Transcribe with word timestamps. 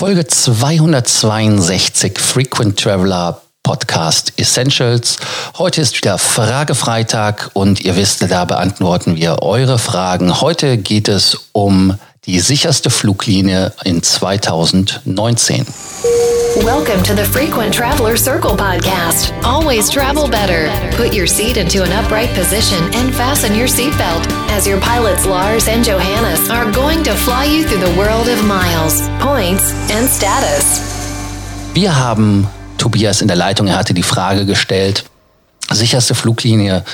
Folge 0.00 0.26
262 0.26 2.18
Frequent 2.18 2.80
Traveler 2.80 3.42
Podcast 3.62 4.32
Essentials. 4.38 5.18
Heute 5.58 5.82
ist 5.82 5.94
wieder 5.94 6.16
Fragefreitag 6.16 7.50
und 7.52 7.82
ihr 7.82 7.96
wisst, 7.96 8.22
da 8.30 8.46
beantworten 8.46 9.16
wir 9.16 9.42
eure 9.42 9.78
Fragen. 9.78 10.40
Heute 10.40 10.78
geht 10.78 11.06
es 11.06 11.50
um 11.52 11.98
die 12.26 12.38
sicherste 12.40 12.90
Fluglinie 12.90 13.72
in 13.84 14.02
2019. 14.02 15.64
Welcome 16.62 17.02
to 17.02 17.14
the 17.14 17.24
Frequent 17.24 17.72
Traveler 17.72 18.16
Circle 18.16 18.56
podcast. 18.56 19.32
Always 19.42 19.88
travel 19.88 20.28
better. 20.28 20.68
Put 20.96 21.14
your 21.14 21.26
seat 21.26 21.56
into 21.56 21.82
an 21.82 21.90
upright 21.92 22.28
position 22.34 22.78
and 22.94 23.14
fasten 23.14 23.54
your 23.54 23.68
seatbelt 23.68 24.26
as 24.50 24.66
your 24.66 24.78
pilots 24.80 25.24
Lars 25.24 25.66
and 25.66 25.82
Johannes 25.82 26.50
are 26.50 26.70
going 26.72 27.02
to 27.04 27.14
fly 27.14 27.44
you 27.46 27.64
through 27.64 27.80
the 27.80 27.98
world 27.98 28.28
of 28.28 28.44
miles, 28.44 29.08
points 29.20 29.72
and 29.90 30.06
status. 30.06 30.80
Wir 31.72 31.96
haben 31.96 32.46
Tobias 32.76 33.22
in 33.22 33.28
der 33.28 33.36
Leitung, 33.36 33.68
er 33.68 33.78
hatte 33.78 33.94
die 33.94 34.02
Frage 34.02 34.44
gestellt, 34.44 35.04
sicherste 35.70 36.14
Fluglinie 36.14 36.84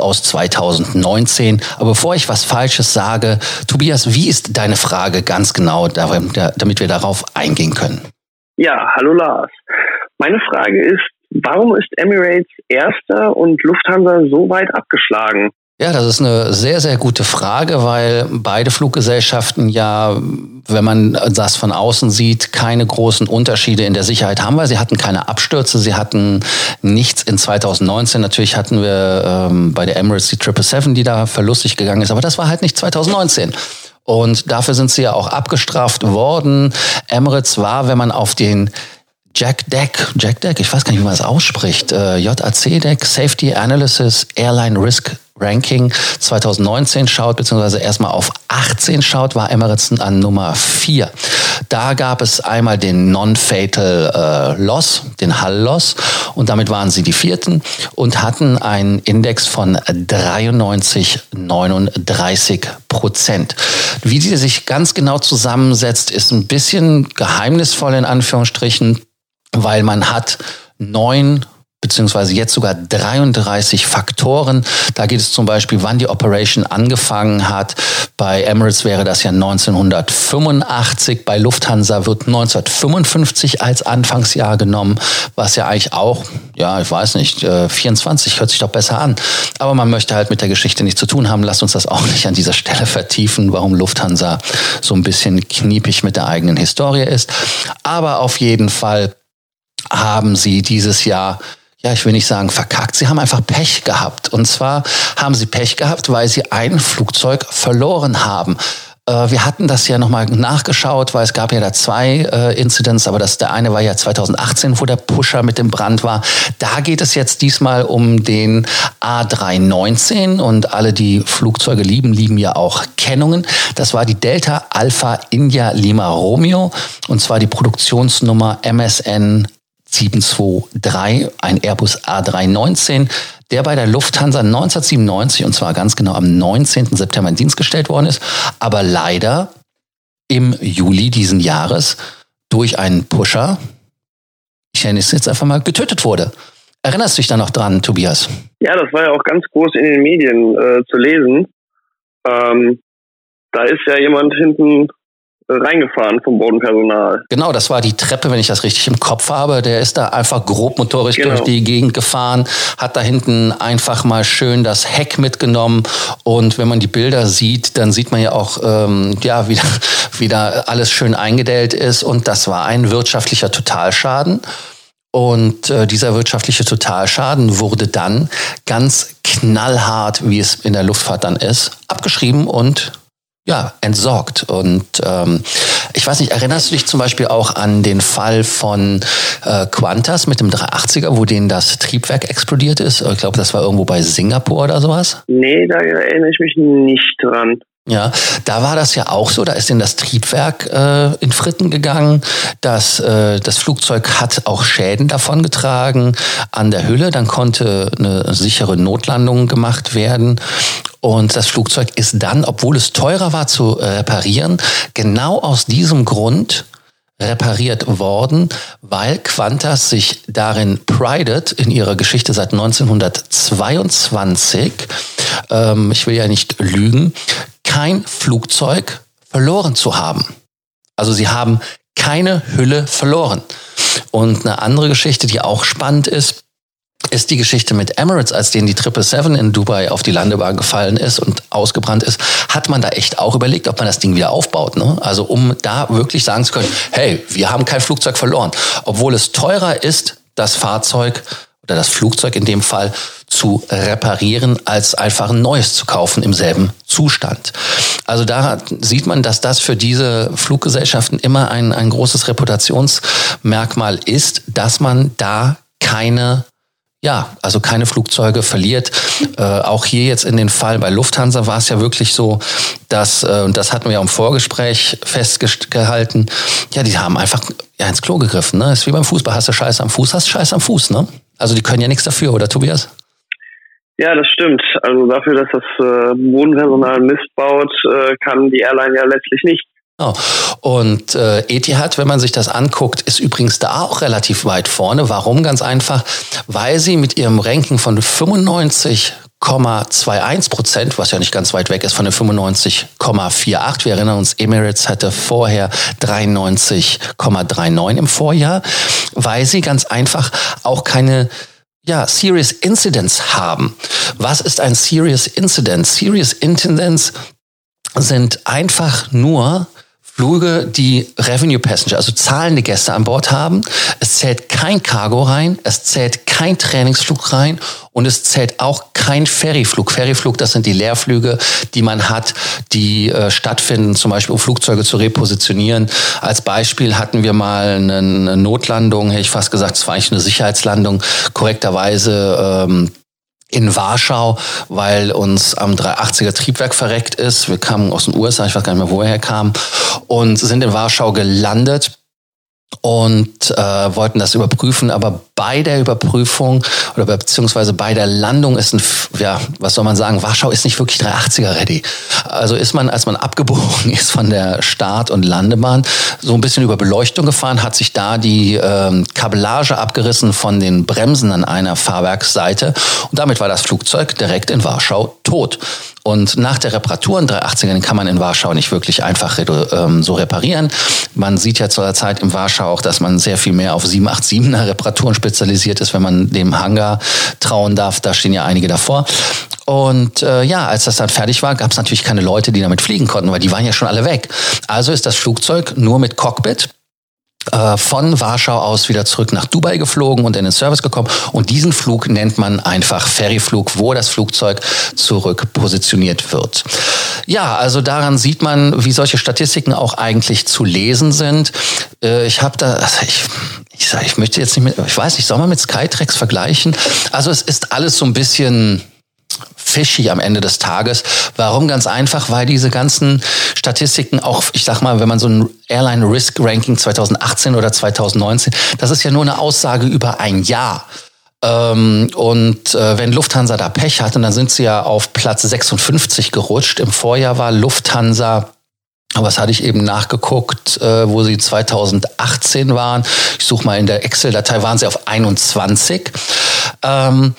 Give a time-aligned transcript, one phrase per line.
[0.00, 1.60] aus 2019.
[1.76, 6.88] Aber bevor ich was Falsches sage, Tobias, wie ist deine Frage ganz genau, damit wir
[6.88, 8.00] darauf eingehen können?
[8.56, 9.50] Ja, hallo Lars.
[10.18, 15.50] Meine Frage ist, warum ist Emirates erster und Lufthansa so weit abgeschlagen?
[15.80, 20.16] Ja, das ist eine sehr, sehr gute Frage, weil beide Fluggesellschaften ja,
[20.68, 24.78] wenn man das von außen sieht, keine großen Unterschiede in der Sicherheit haben, weil sie
[24.78, 26.40] hatten keine Abstürze, sie hatten
[26.80, 28.20] nichts in 2019.
[28.20, 32.20] Natürlich hatten wir ähm, bei der Emirates die 777, die da verlustig gegangen ist, aber
[32.20, 33.52] das war halt nicht 2019.
[34.04, 36.72] Und dafür sind sie ja auch abgestraft worden.
[37.08, 38.70] Emirates war, wenn man auf den
[39.34, 43.04] Jack Deck, Jack Deck, ich weiß gar nicht, wie man das ausspricht, äh, JAC Deck,
[43.04, 50.20] Safety Analysis Airline Risk Ranking 2019 schaut, beziehungsweise erstmal auf 18 schaut, war Emirates an
[50.20, 51.10] Nummer 4.
[51.68, 55.96] Da gab es einmal den Non-Fatal äh, Loss, den Hull-Loss,
[56.36, 57.62] und damit waren sie die vierten
[57.96, 63.56] und hatten einen Index von 93, 39 Prozent.
[64.02, 69.00] Wie die sich ganz genau zusammensetzt, ist ein bisschen geheimnisvoll in Anführungsstrichen,
[69.52, 70.38] weil man hat
[70.78, 71.44] neun
[71.84, 74.64] beziehungsweise jetzt sogar 33 Faktoren.
[74.94, 77.74] Da geht es zum Beispiel, wann die Operation angefangen hat.
[78.16, 81.26] Bei Emirates wäre das ja 1985.
[81.26, 84.98] Bei Lufthansa wird 1955 als Anfangsjahr genommen,
[85.34, 86.24] was ja eigentlich auch,
[86.56, 89.14] ja, ich weiß nicht, 24 äh, hört sich doch besser an.
[89.58, 91.42] Aber man möchte halt mit der Geschichte nichts zu tun haben.
[91.42, 94.38] Lasst uns das auch nicht an dieser Stelle vertiefen, warum Lufthansa
[94.80, 97.30] so ein bisschen kniepig mit der eigenen Historie ist.
[97.82, 99.14] Aber auf jeden Fall
[99.90, 101.38] haben sie dieses Jahr
[101.84, 104.32] ja, ich will nicht sagen verkackt, sie haben einfach Pech gehabt.
[104.32, 104.82] Und zwar
[105.16, 108.56] haben sie Pech gehabt, weil sie ein Flugzeug verloren haben.
[109.06, 113.06] Äh, wir hatten das ja nochmal nachgeschaut, weil es gab ja da zwei äh, Incidents,
[113.06, 116.22] aber das, der eine war ja 2018, wo der Pusher mit dem Brand war.
[116.58, 118.66] Da geht es jetzt diesmal um den
[119.02, 123.46] A319 und alle, die Flugzeuge lieben, lieben ja auch Kennungen.
[123.74, 126.70] Das war die Delta Alpha India Lima Romeo
[127.08, 129.48] und zwar die Produktionsnummer MSN
[129.94, 133.08] 723, ein Airbus A319,
[133.50, 136.86] der bei der Lufthansa 1997 und zwar ganz genau am 19.
[136.96, 138.22] September in Dienst gestellt worden ist,
[138.58, 139.50] aber leider
[140.28, 141.96] im Juli diesen Jahres
[142.50, 143.58] durch einen Pusher,
[144.74, 146.32] ich nenne es jetzt einfach mal, getötet wurde.
[146.82, 148.28] Erinnerst du dich da noch dran, Tobias?
[148.60, 151.46] Ja, das war ja auch ganz groß in den Medien äh, zu lesen.
[152.28, 152.80] Ähm,
[153.52, 154.88] da ist ja jemand hinten
[155.48, 157.22] reingefahren vom Bodenpersonal.
[157.28, 159.60] Genau, das war die Treppe, wenn ich das richtig im Kopf habe.
[159.60, 161.30] Der ist da einfach grobmotorisch genau.
[161.30, 162.44] durch die Gegend gefahren,
[162.78, 165.82] hat da hinten einfach mal schön das Heck mitgenommen.
[166.24, 169.58] Und wenn man die Bilder sieht, dann sieht man ja auch, ähm, ja, wie,
[170.18, 172.02] wie da alles schön eingedellt ist.
[172.02, 174.40] Und das war ein wirtschaftlicher Totalschaden.
[175.10, 178.28] Und äh, dieser wirtschaftliche Totalschaden wurde dann
[178.66, 182.92] ganz knallhart, wie es in der Luftfahrt dann ist, abgeschrieben und
[183.46, 184.44] ja, entsorgt.
[184.44, 185.42] Und ähm,
[185.92, 189.00] ich weiß nicht, erinnerst du dich zum Beispiel auch an den Fall von
[189.44, 193.02] äh, Qantas mit dem 380er, wo denen das Triebwerk explodiert ist?
[193.02, 195.22] Ich glaube, das war irgendwo bei Singapur oder sowas.
[195.26, 197.58] Nee, da erinnere ich mich nicht dran.
[197.86, 198.12] Ja,
[198.46, 199.44] da war das ja auch so.
[199.44, 202.22] Da ist in das Triebwerk äh, in Fritten gegangen.
[202.62, 206.16] Das, äh, das Flugzeug hat auch Schäden davongetragen
[206.50, 207.10] an der Hülle.
[207.10, 210.40] Dann konnte eine sichere Notlandung gemacht werden.
[211.04, 214.56] Und das Flugzeug ist dann, obwohl es teurer war zu äh, reparieren,
[214.94, 216.64] genau aus diesem Grund
[217.20, 218.48] repariert worden,
[218.80, 224.72] weil Qantas sich darin pridet in ihrer Geschichte seit 1922,
[225.50, 227.12] ähm, ich will ja nicht lügen,
[227.64, 230.24] kein Flugzeug verloren zu haben.
[230.96, 231.60] Also sie haben
[231.94, 233.42] keine Hülle verloren.
[234.10, 236.44] Und eine andere Geschichte, die auch spannend ist,
[237.10, 240.96] ist die Geschichte mit Emirates, als denen die 777 in Dubai auf die Landebahn gefallen
[240.96, 244.30] ist und ausgebrannt ist, hat man da echt auch überlegt, ob man das Ding wieder
[244.30, 244.76] aufbaut.
[244.76, 244.96] Ne?
[245.00, 248.50] Also um da wirklich sagen zu können, hey, wir haben kein Flugzeug verloren.
[248.84, 251.22] Obwohl es teurer ist, das Fahrzeug
[251.64, 252.92] oder das Flugzeug in dem Fall
[253.26, 257.52] zu reparieren, als einfach ein neues zu kaufen im selben Zustand.
[258.04, 264.42] Also da sieht man, dass das für diese Fluggesellschaften immer ein, ein großes Reputationsmerkmal ist,
[264.46, 266.44] dass man da keine
[267.04, 268.90] ja, also keine Flugzeuge verliert.
[269.36, 272.38] Äh, auch hier jetzt in den Fall bei Lufthansa war es ja wirklich so,
[272.88, 276.26] dass, äh, und das hatten wir ja im Vorgespräch festgehalten,
[276.72, 277.42] ja, die haben einfach
[277.78, 278.58] ja, ins Klo gegriffen.
[278.58, 278.72] Ne?
[278.72, 280.90] Ist wie beim Fußball, hast du Scheiß am Fuß, hast du Scheiß am Fuß.
[280.92, 281.06] Ne?
[281.38, 282.88] Also die können ja nichts dafür, oder Tobias?
[283.98, 284.62] Ja, das stimmt.
[284.82, 289.64] Also dafür, dass das äh, Bodenpersonal Mist baut, äh, kann die Airline ja letztlich nicht.
[289.98, 290.12] Oh.
[290.60, 295.08] Und äh, Etihad, wenn man sich das anguckt, ist übrigens da auch relativ weit vorne.
[295.08, 295.44] Warum?
[295.44, 296.02] Ganz einfach,
[296.48, 301.92] weil sie mit ihrem Ranking von 95,21 Prozent, was ja nicht ganz weit weg ist
[301.92, 303.84] von den 95,48.
[303.84, 305.70] Wir erinnern uns, Emirates hatte vorher
[306.00, 308.62] 93,39 im Vorjahr,
[309.12, 310.32] weil sie ganz einfach
[310.64, 311.28] auch keine
[311.86, 313.76] ja, Serious Incidents haben.
[314.18, 315.86] Was ist ein Serious Incident?
[315.86, 317.12] Serious Incidents
[317.94, 319.68] sind einfach nur
[320.16, 323.62] Flüge, die Revenue Passenger, also zahlende Gäste an Bord haben.
[323.98, 327.58] Es zählt kein Cargo rein, es zählt kein Trainingsflug rein
[327.90, 329.90] und es zählt auch kein Ferryflug.
[329.90, 331.36] Ferryflug, das sind die Leerflüge,
[331.74, 332.32] die man hat,
[332.72, 335.90] die äh, stattfinden, zum Beispiel um Flugzeuge zu repositionieren.
[336.20, 340.12] Als Beispiel hatten wir mal eine, eine Notlandung, hätte ich fast gesagt, es war eigentlich
[340.12, 341.02] eine Sicherheitslandung,
[341.32, 342.92] korrekterweise ähm,
[343.54, 344.36] in Warschau,
[344.68, 347.48] weil uns am 380er Triebwerk verreckt ist.
[347.48, 349.52] Wir kamen aus den USA, ich weiß gar nicht mehr, wo wir herkamen,
[350.06, 351.98] und sind in Warschau gelandet
[352.80, 356.62] und äh, wollten das überprüfen, aber bei der Überprüfung
[356.96, 358.82] oder beziehungsweise bei der Landung ist ein,
[359.18, 361.82] ja, was soll man sagen, Warschau ist nicht wirklich 380er ready.
[362.24, 365.82] Also ist man, als man abgebogen ist von der Start- und Landebahn,
[366.20, 370.86] so ein bisschen über Beleuchtung gefahren, hat sich da die ähm, Kabellage abgerissen von den
[370.86, 372.74] Bremsen an einer Fahrwerksseite.
[373.10, 375.58] Und damit war das Flugzeug direkt in Warschau tot.
[376.04, 379.38] Und nach der Reparatur in 380er kann man in Warschau nicht wirklich einfach
[379.72, 380.68] ähm, so reparieren.
[381.14, 384.68] Man sieht ja zur Zeit in Warschau auch, dass man sehr viel mehr auf 787er
[384.68, 387.00] Reparaturen spezialisiert ist, wenn man dem Hangar
[387.40, 388.00] trauen darf.
[388.00, 389.06] Da stehen ja einige davor.
[389.64, 392.80] Und äh, ja, als das dann fertig war, gab es natürlich keine Leute, die damit
[392.80, 394.28] fliegen konnten, weil die waren ja schon alle weg.
[394.68, 396.68] Also ist das Flugzeug nur mit Cockpit
[397.76, 401.08] von Warschau aus wieder zurück nach Dubai geflogen und in den Service gekommen.
[401.32, 404.60] Und diesen Flug nennt man einfach Ferryflug, wo das Flugzeug
[404.96, 406.64] zurück positioniert wird.
[407.26, 411.52] Ja, also daran sieht man, wie solche Statistiken auch eigentlich zu lesen sind.
[412.02, 413.24] Äh, ich habe da, ich,
[413.78, 416.76] ich, sag, ich möchte jetzt nicht mit, ich weiß nicht, soll man mit Skytrax vergleichen?
[417.12, 418.82] Also es ist alles so ein bisschen
[419.56, 421.02] fishy am Ende des Tages.
[421.36, 421.68] Warum?
[421.68, 423.22] Ganz einfach, weil diese ganzen
[423.54, 428.54] Statistiken auch, ich sag mal, wenn man so ein Airline Risk Ranking 2018 oder 2019,
[428.78, 430.84] das ist ja nur eine Aussage über ein Jahr.
[431.42, 436.32] Ähm, und äh, wenn Lufthansa da Pech hatte, dann sind sie ja auf Platz 56
[436.32, 436.80] gerutscht.
[436.80, 438.50] Im Vorjahr war Lufthansa
[439.22, 443.04] was hatte ich eben nachgeguckt, äh, wo sie 2018 waren.
[443.38, 446.10] Ich suche mal in der Excel-Datei, waren sie auf 21.
[446.84, 447.34] Ähm,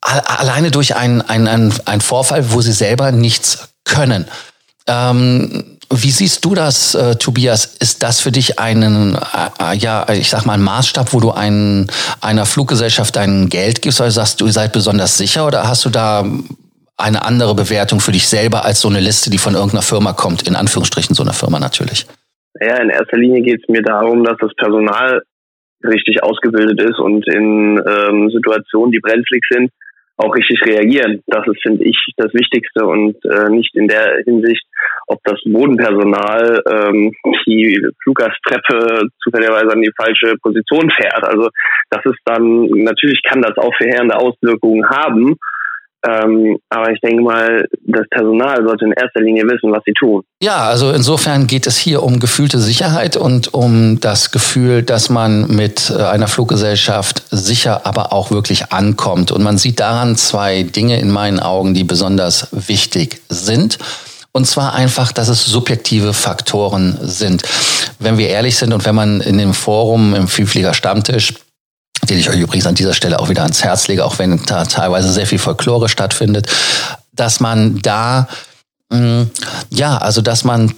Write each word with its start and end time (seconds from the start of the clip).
alleine 0.00 0.70
durch 0.70 0.96
einen, 0.96 1.22
einen, 1.22 1.72
einen 1.84 2.00
Vorfall, 2.00 2.52
wo 2.52 2.60
sie 2.60 2.72
selber 2.72 3.12
nichts 3.12 3.72
können. 3.84 4.26
Ähm, 4.86 5.78
wie 5.92 6.10
siehst 6.10 6.44
du 6.44 6.54
das, 6.54 6.94
äh, 6.94 7.16
Tobias? 7.16 7.76
Ist 7.80 8.02
das 8.02 8.20
für 8.20 8.30
dich 8.30 8.58
einen, 8.58 9.16
äh, 9.16 9.76
ja, 9.76 10.08
ich 10.10 10.30
sag 10.30 10.46
mal, 10.46 10.54
ein 10.54 10.62
Maßstab, 10.62 11.12
wo 11.12 11.20
du 11.20 11.32
einen, 11.32 11.90
einer 12.20 12.46
Fluggesellschaft 12.46 13.16
dein 13.16 13.48
Geld 13.48 13.82
gibst, 13.82 14.00
oder 14.00 14.10
sagst 14.10 14.40
du, 14.40 14.48
seid 14.48 14.72
besonders 14.72 15.18
sicher 15.18 15.46
oder 15.46 15.68
hast 15.68 15.84
du 15.84 15.90
da 15.90 16.24
eine 16.96 17.24
andere 17.24 17.54
Bewertung 17.54 18.00
für 18.00 18.12
dich 18.12 18.28
selber 18.28 18.64
als 18.64 18.80
so 18.80 18.88
eine 18.88 19.00
Liste, 19.00 19.30
die 19.30 19.38
von 19.38 19.54
irgendeiner 19.54 19.82
Firma 19.82 20.12
kommt, 20.12 20.46
in 20.46 20.54
Anführungsstrichen 20.54 21.14
so 21.14 21.22
einer 21.22 21.32
Firma 21.32 21.58
natürlich? 21.58 22.06
Ja, 22.60 22.76
in 22.76 22.90
erster 22.90 23.16
Linie 23.16 23.42
geht 23.42 23.60
es 23.62 23.68
mir 23.68 23.82
darum, 23.82 24.22
dass 24.22 24.36
das 24.40 24.50
Personal 24.56 25.22
richtig 25.84 26.22
ausgebildet 26.22 26.80
ist 26.82 26.98
und 26.98 27.26
in 27.28 27.80
ähm, 27.86 28.30
Situationen, 28.30 28.92
die 28.92 29.00
brenzlig 29.00 29.42
sind, 29.50 29.70
auch 30.20 30.34
richtig 30.34 30.60
reagieren. 30.66 31.22
Das 31.26 31.46
ist, 31.46 31.62
finde 31.62 31.84
ich, 31.84 31.96
das 32.16 32.32
Wichtigste 32.34 32.84
und 32.84 33.16
äh, 33.24 33.48
nicht 33.50 33.74
in 33.74 33.88
der 33.88 34.22
Hinsicht, 34.24 34.64
ob 35.06 35.18
das 35.24 35.40
Bodenpersonal 35.44 36.62
ähm, 36.70 37.12
die 37.46 37.80
Fluggastreppe 38.02 39.08
zufälligerweise 39.22 39.72
an 39.72 39.82
die 39.82 39.92
falsche 39.96 40.36
Position 40.42 40.90
fährt. 40.90 41.24
Also 41.24 41.48
das 41.90 42.04
ist 42.04 42.20
dann, 42.26 42.66
natürlich 42.66 43.22
kann 43.22 43.42
das 43.42 43.56
auch 43.56 43.74
verheerende 43.76 44.16
Auswirkungen 44.16 44.88
haben, 44.88 45.36
ähm, 46.06 46.58
aber 46.70 46.90
ich 46.92 47.00
denke 47.00 47.22
mal, 47.22 47.66
das 47.86 48.06
Personal 48.10 48.64
sollte 48.64 48.86
in 48.86 48.92
erster 48.92 49.20
Linie 49.20 49.44
wissen, 49.44 49.70
was 49.70 49.82
sie 49.84 49.92
tun. 49.92 50.22
Ja, 50.42 50.64
also 50.64 50.92
insofern 50.92 51.46
geht 51.46 51.66
es 51.66 51.76
hier 51.76 52.02
um 52.02 52.20
gefühlte 52.20 52.58
Sicherheit 52.58 53.18
und 53.18 53.52
um 53.52 54.00
das 54.00 54.30
Gefühl, 54.30 54.82
dass 54.82 55.10
man 55.10 55.54
mit 55.54 55.90
äh, 55.90 56.02
einer 56.02 56.28
Fluggesellschaft 56.28 57.24
sicher, 57.30 57.82
aber 57.84 58.14
auch 58.14 58.30
wirklich 58.30 58.72
ankommt. 58.72 59.30
Und 59.30 59.42
man 59.42 59.58
sieht 59.58 59.78
daran 59.80 60.16
zwei 60.16 60.62
Dinge 60.62 60.98
in 60.98 61.10
meinen 61.10 61.38
Augen, 61.38 61.74
die 61.74 61.84
besonders 61.84 62.48
wichtig 62.52 63.20
sind. 63.28 63.78
Und 64.32 64.46
zwar 64.46 64.74
einfach, 64.74 65.12
dass 65.12 65.28
es 65.28 65.44
subjektive 65.44 66.14
Faktoren 66.14 66.96
sind. 67.02 67.42
Wenn 67.98 68.16
wir 68.16 68.28
ehrlich 68.28 68.56
sind 68.56 68.72
und 68.72 68.86
wenn 68.86 68.94
man 68.94 69.20
in 69.20 69.36
dem 69.36 69.52
Forum 69.52 70.14
im 70.14 70.28
Vielflieger 70.28 70.72
Stammtisch 70.72 71.34
den 72.08 72.18
ich 72.18 72.30
euch 72.30 72.38
übrigens 72.38 72.66
an 72.66 72.74
dieser 72.74 72.94
Stelle 72.94 73.18
auch 73.20 73.28
wieder 73.28 73.42
ans 73.42 73.62
Herz 73.62 73.88
lege, 73.88 74.04
auch 74.04 74.18
wenn 74.18 74.44
da 74.46 74.64
teilweise 74.64 75.12
sehr 75.12 75.26
viel 75.26 75.38
Folklore 75.38 75.88
stattfindet, 75.88 76.48
dass 77.12 77.40
man 77.40 77.80
da, 77.82 78.28
mh, 78.90 78.98
mm, 78.98 79.30
ja, 79.70 79.98
also 79.98 80.22
dass 80.22 80.44
man 80.44 80.74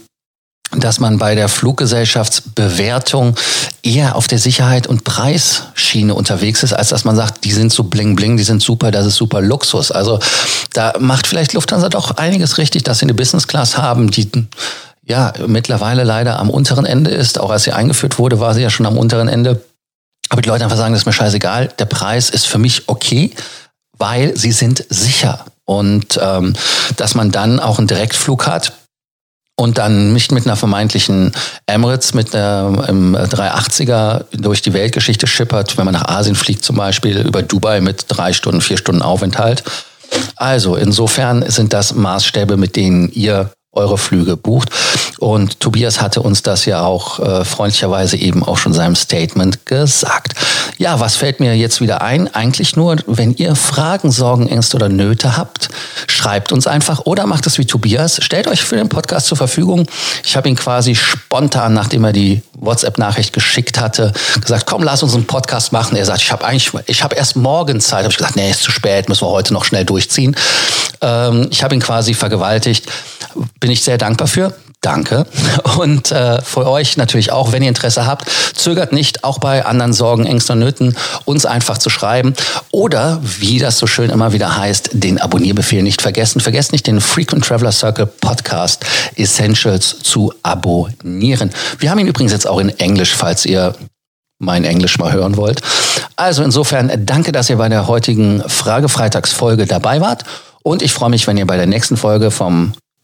dass 0.75 1.00
man 1.00 1.19
bei 1.19 1.35
der 1.35 1.49
Fluggesellschaftsbewertung 1.49 3.37
eher 3.83 4.17
auf 4.17 4.26
der 4.26 4.38
Sicherheit 4.38 4.87
und 4.87 5.05
Preisschiene 5.05 6.14
unterwegs 6.14 6.62
ist, 6.62 6.73
als 6.73 6.88
dass 6.88 7.05
man 7.05 7.17
sagt, 7.17 7.45
die 7.45 7.52
sind 7.52 7.73
so 7.73 7.85
bling 7.85 8.17
bling, 8.17 8.37
die 8.37 8.43
sind 8.43 8.62
super, 8.62 8.91
das 8.91 9.07
ist 9.07 9.17
super 9.17 9.41
Luxus. 9.41 9.91
Also 9.91 10.19
da 10.73 10.95
macht 10.99 11.26
vielleicht 11.26 11.52
Lufthansa 11.52 11.88
doch 11.88 12.12
einiges 12.12 12.59
richtig, 12.59 12.85
dass 12.85 13.00
sie 13.00 13.05
eine 13.05 13.14
Business 13.14 13.47
Class 13.47 13.76
haben, 13.76 14.11
die 14.11 14.31
ja 15.05 15.33
mittlerweile 15.47 16.05
leider 16.05 16.38
am 16.38 16.49
unteren 16.49 16.87
Ende 16.87 17.11
ist. 17.11 17.38
Auch 17.38 17.50
als 17.50 17.64
sie 17.64 17.73
eingeführt 17.73 18.19
wurde, 18.19 18.41
war 18.41 18.55
sie 18.55 18.62
ja 18.62 18.71
schon 18.71 18.87
am 18.87 18.97
unteren 18.97 19.29
Ende 19.29 19.62
Aber 20.33 20.41
die 20.41 20.49
Leute 20.49 20.65
einfach 20.65 20.79
sagen, 20.79 20.95
das 20.95 21.03
ist 21.03 21.07
mir 21.07 21.12
scheißegal, 21.12 21.69
der 21.79 21.85
Preis 21.85 22.31
ist 22.31 22.47
für 22.47 22.57
mich 22.57 22.89
okay, 22.89 23.33
weil 23.99 24.35
sie 24.35 24.51
sind 24.51 24.83
sicher. 24.89 25.45
Und 25.67 26.19
ähm, 26.23 26.55
dass 26.97 27.15
man 27.15 27.31
dann 27.31 27.61
auch 27.61 27.77
einen 27.77 27.87
Direktflug 27.87 28.47
hat, 28.47 28.73
und 29.55 29.77
dann 29.77 30.15
nicht 30.15 30.33
mit 30.33 30.47
einer 30.47 30.57
vermeintlichen 30.57 31.31
Emirates 31.67 32.15
mit 32.15 32.35
einem 32.35 33.15
380er 33.15 34.25
durch 34.33 34.62
die 34.62 34.73
Weltgeschichte 34.73 35.27
schippert, 35.27 35.77
wenn 35.77 35.85
man 35.85 35.93
nach 35.93 36.09
Asien 36.09 36.35
fliegt 36.35 36.65
zum 36.65 36.77
Beispiel, 36.77 37.19
über 37.19 37.43
Dubai 37.43 37.83
mit 37.83 38.07
drei 38.09 38.33
Stunden, 38.33 38.62
vier 38.62 38.79
Stunden 38.79 39.03
Aufenthalt. 39.03 39.62
Also 40.37 40.75
insofern 40.75 41.49
sind 41.49 41.75
das 41.75 41.95
Maßstäbe, 41.95 42.57
mit 42.57 42.77
denen 42.77 43.12
ihr 43.12 43.53
eure 43.73 43.97
Flüge 43.97 44.37
bucht. 44.37 44.71
Und 45.19 45.61
Tobias 45.61 46.00
hatte 46.00 46.21
uns 46.21 46.43
das 46.43 46.67
ja 46.67 46.83
auch 46.83 47.19
äh, 47.21 47.45
freundlicherweise 47.45 48.17
eben 48.17 48.43
auch 48.43 48.59
schon 48.59 48.73
seinem 48.73 48.97
Statement 48.97 49.67
gesagt. 49.67 50.35
Ja, 50.79 51.00
was 51.00 51.17
fällt 51.17 51.41
mir 51.41 51.57
jetzt 51.57 51.81
wieder 51.81 52.02
ein? 52.02 52.33
Eigentlich 52.35 52.76
nur, 52.76 52.97
wenn 53.07 53.35
ihr 53.35 53.55
Fragen, 53.55 54.11
Sorgen, 54.11 54.49
Ängste 54.49 54.76
oder 54.76 54.88
Nöte 54.88 55.37
habt, 55.37 55.69
schreibt 56.07 56.52
uns 56.52 56.67
einfach 56.67 57.00
oder 57.07 57.26
macht 57.26 57.47
es 57.47 57.59
wie 57.59 57.64
Tobias. 57.64 58.19
Stellt 58.23 58.47
euch 58.47 58.62
für 58.62 58.76
den 58.76 58.88
Podcast 58.88 59.29
zur 59.29 59.38
Verfügung. 59.38 59.87
Ich 60.25 60.37
habe 60.37 60.49
ihn 60.49 60.57
quasi 60.57 60.95
spontan, 60.95 61.73
nachdem 61.73 62.05
er 62.05 62.12
die 62.12 62.43
WhatsApp-Nachricht 62.55 63.33
geschickt 63.33 63.81
hatte, 63.81 64.12
gesagt, 64.41 64.67
komm, 64.67 64.83
lass 64.83 65.02
uns 65.02 65.14
einen 65.14 65.26
Podcast 65.26 65.73
machen. 65.73 65.97
Er 65.97 66.05
sagt, 66.05 66.21
ich 66.21 66.33
habe 66.33 66.45
eigentlich, 66.45 66.71
ich 66.87 67.02
habe 67.02 67.14
erst 67.14 67.37
morgen 67.37 67.81
Zeit. 67.81 68.00
Habe 68.00 68.11
ich 68.11 68.19
gesagt, 68.19 68.37
nee, 68.37 68.50
ist 68.50 68.62
zu 68.62 68.71
spät, 68.71 69.09
müssen 69.09 69.26
wir 69.26 69.31
heute 69.31 69.55
noch 69.55 69.64
schnell 69.64 69.85
durchziehen. 69.85 70.37
Ähm, 71.00 71.49
ich 71.50 71.62
habe 71.62 71.75
ihn 71.75 71.81
quasi 71.81 72.14
vergewaltigt. 72.14 72.87
Bin 73.61 73.71
ich 73.71 73.83
sehr 73.83 73.99
dankbar 73.99 74.29
für. 74.29 74.55
Danke. 74.83 75.27
Und 75.79 76.11
äh, 76.11 76.43
für 76.43 76.67
euch 76.67 76.97
natürlich 76.97 77.31
auch, 77.31 77.53
wenn 77.53 77.62
ihr 77.62 77.69
Interesse 77.69 78.05
habt, 78.05 78.29
zögert 78.53 78.93
nicht, 78.93 79.23
auch 79.23 79.39
bei 79.39 79.65
anderen 79.65 79.93
Sorgen, 79.93 80.27
Ängsten 80.27 80.55
und 80.55 80.65
Nöten, 80.65 80.97
uns 81.25 81.47
einfach 81.47 81.79
zu 81.79 81.89
schreiben. 81.89 82.35
Oder, 82.73 83.21
wie 83.23 83.61
das 83.61 83.79
so 83.79 83.87
schön 83.87 84.11
immer 84.11 84.33
wieder 84.33 84.57
heißt, 84.57 84.91
den 84.95 85.21
Abonnierbefehl 85.21 85.85
nicht 85.85 86.03
vergessen. 86.03 86.41
Vergesst 86.41 86.73
nicht, 86.73 86.89
den 86.89 87.01
Frequent 87.01 87.45
Traveler 87.45 87.71
Circle 87.71 88.07
Podcast 88.07 88.85
Essentials 89.15 90.01
zu 90.03 90.35
abonnieren. 90.43 91.53
Wir 91.79 91.91
haben 91.91 92.01
ihn 92.01 92.09
übrigens 92.09 92.33
jetzt 92.33 92.49
auch 92.49 92.59
in 92.59 92.71
Englisch, 92.81 93.15
falls 93.15 93.47
ihr 93.47 93.77
mein 94.41 94.65
Englisch 94.65 94.99
mal 94.99 95.12
hören 95.12 95.37
wollt. 95.37 95.62
Also 96.17 96.43
insofern 96.43 96.91
danke, 97.07 97.31
dass 97.31 97.49
ihr 97.49 97.57
bei 97.57 97.69
der 97.69 97.87
heutigen 97.87 98.43
Frage-Freitags-Folge 98.45 99.67
dabei 99.67 100.01
wart. 100.01 100.25
Und 100.65 100.83
ich 100.83 100.93
freue 100.93 101.11
mich, 101.11 101.29
wenn 101.29 101.37
ihr 101.37 101.47
bei 101.47 101.57
der 101.57 101.67
nächsten 101.67 101.97
Folge 101.97 102.33
vom 102.33 102.73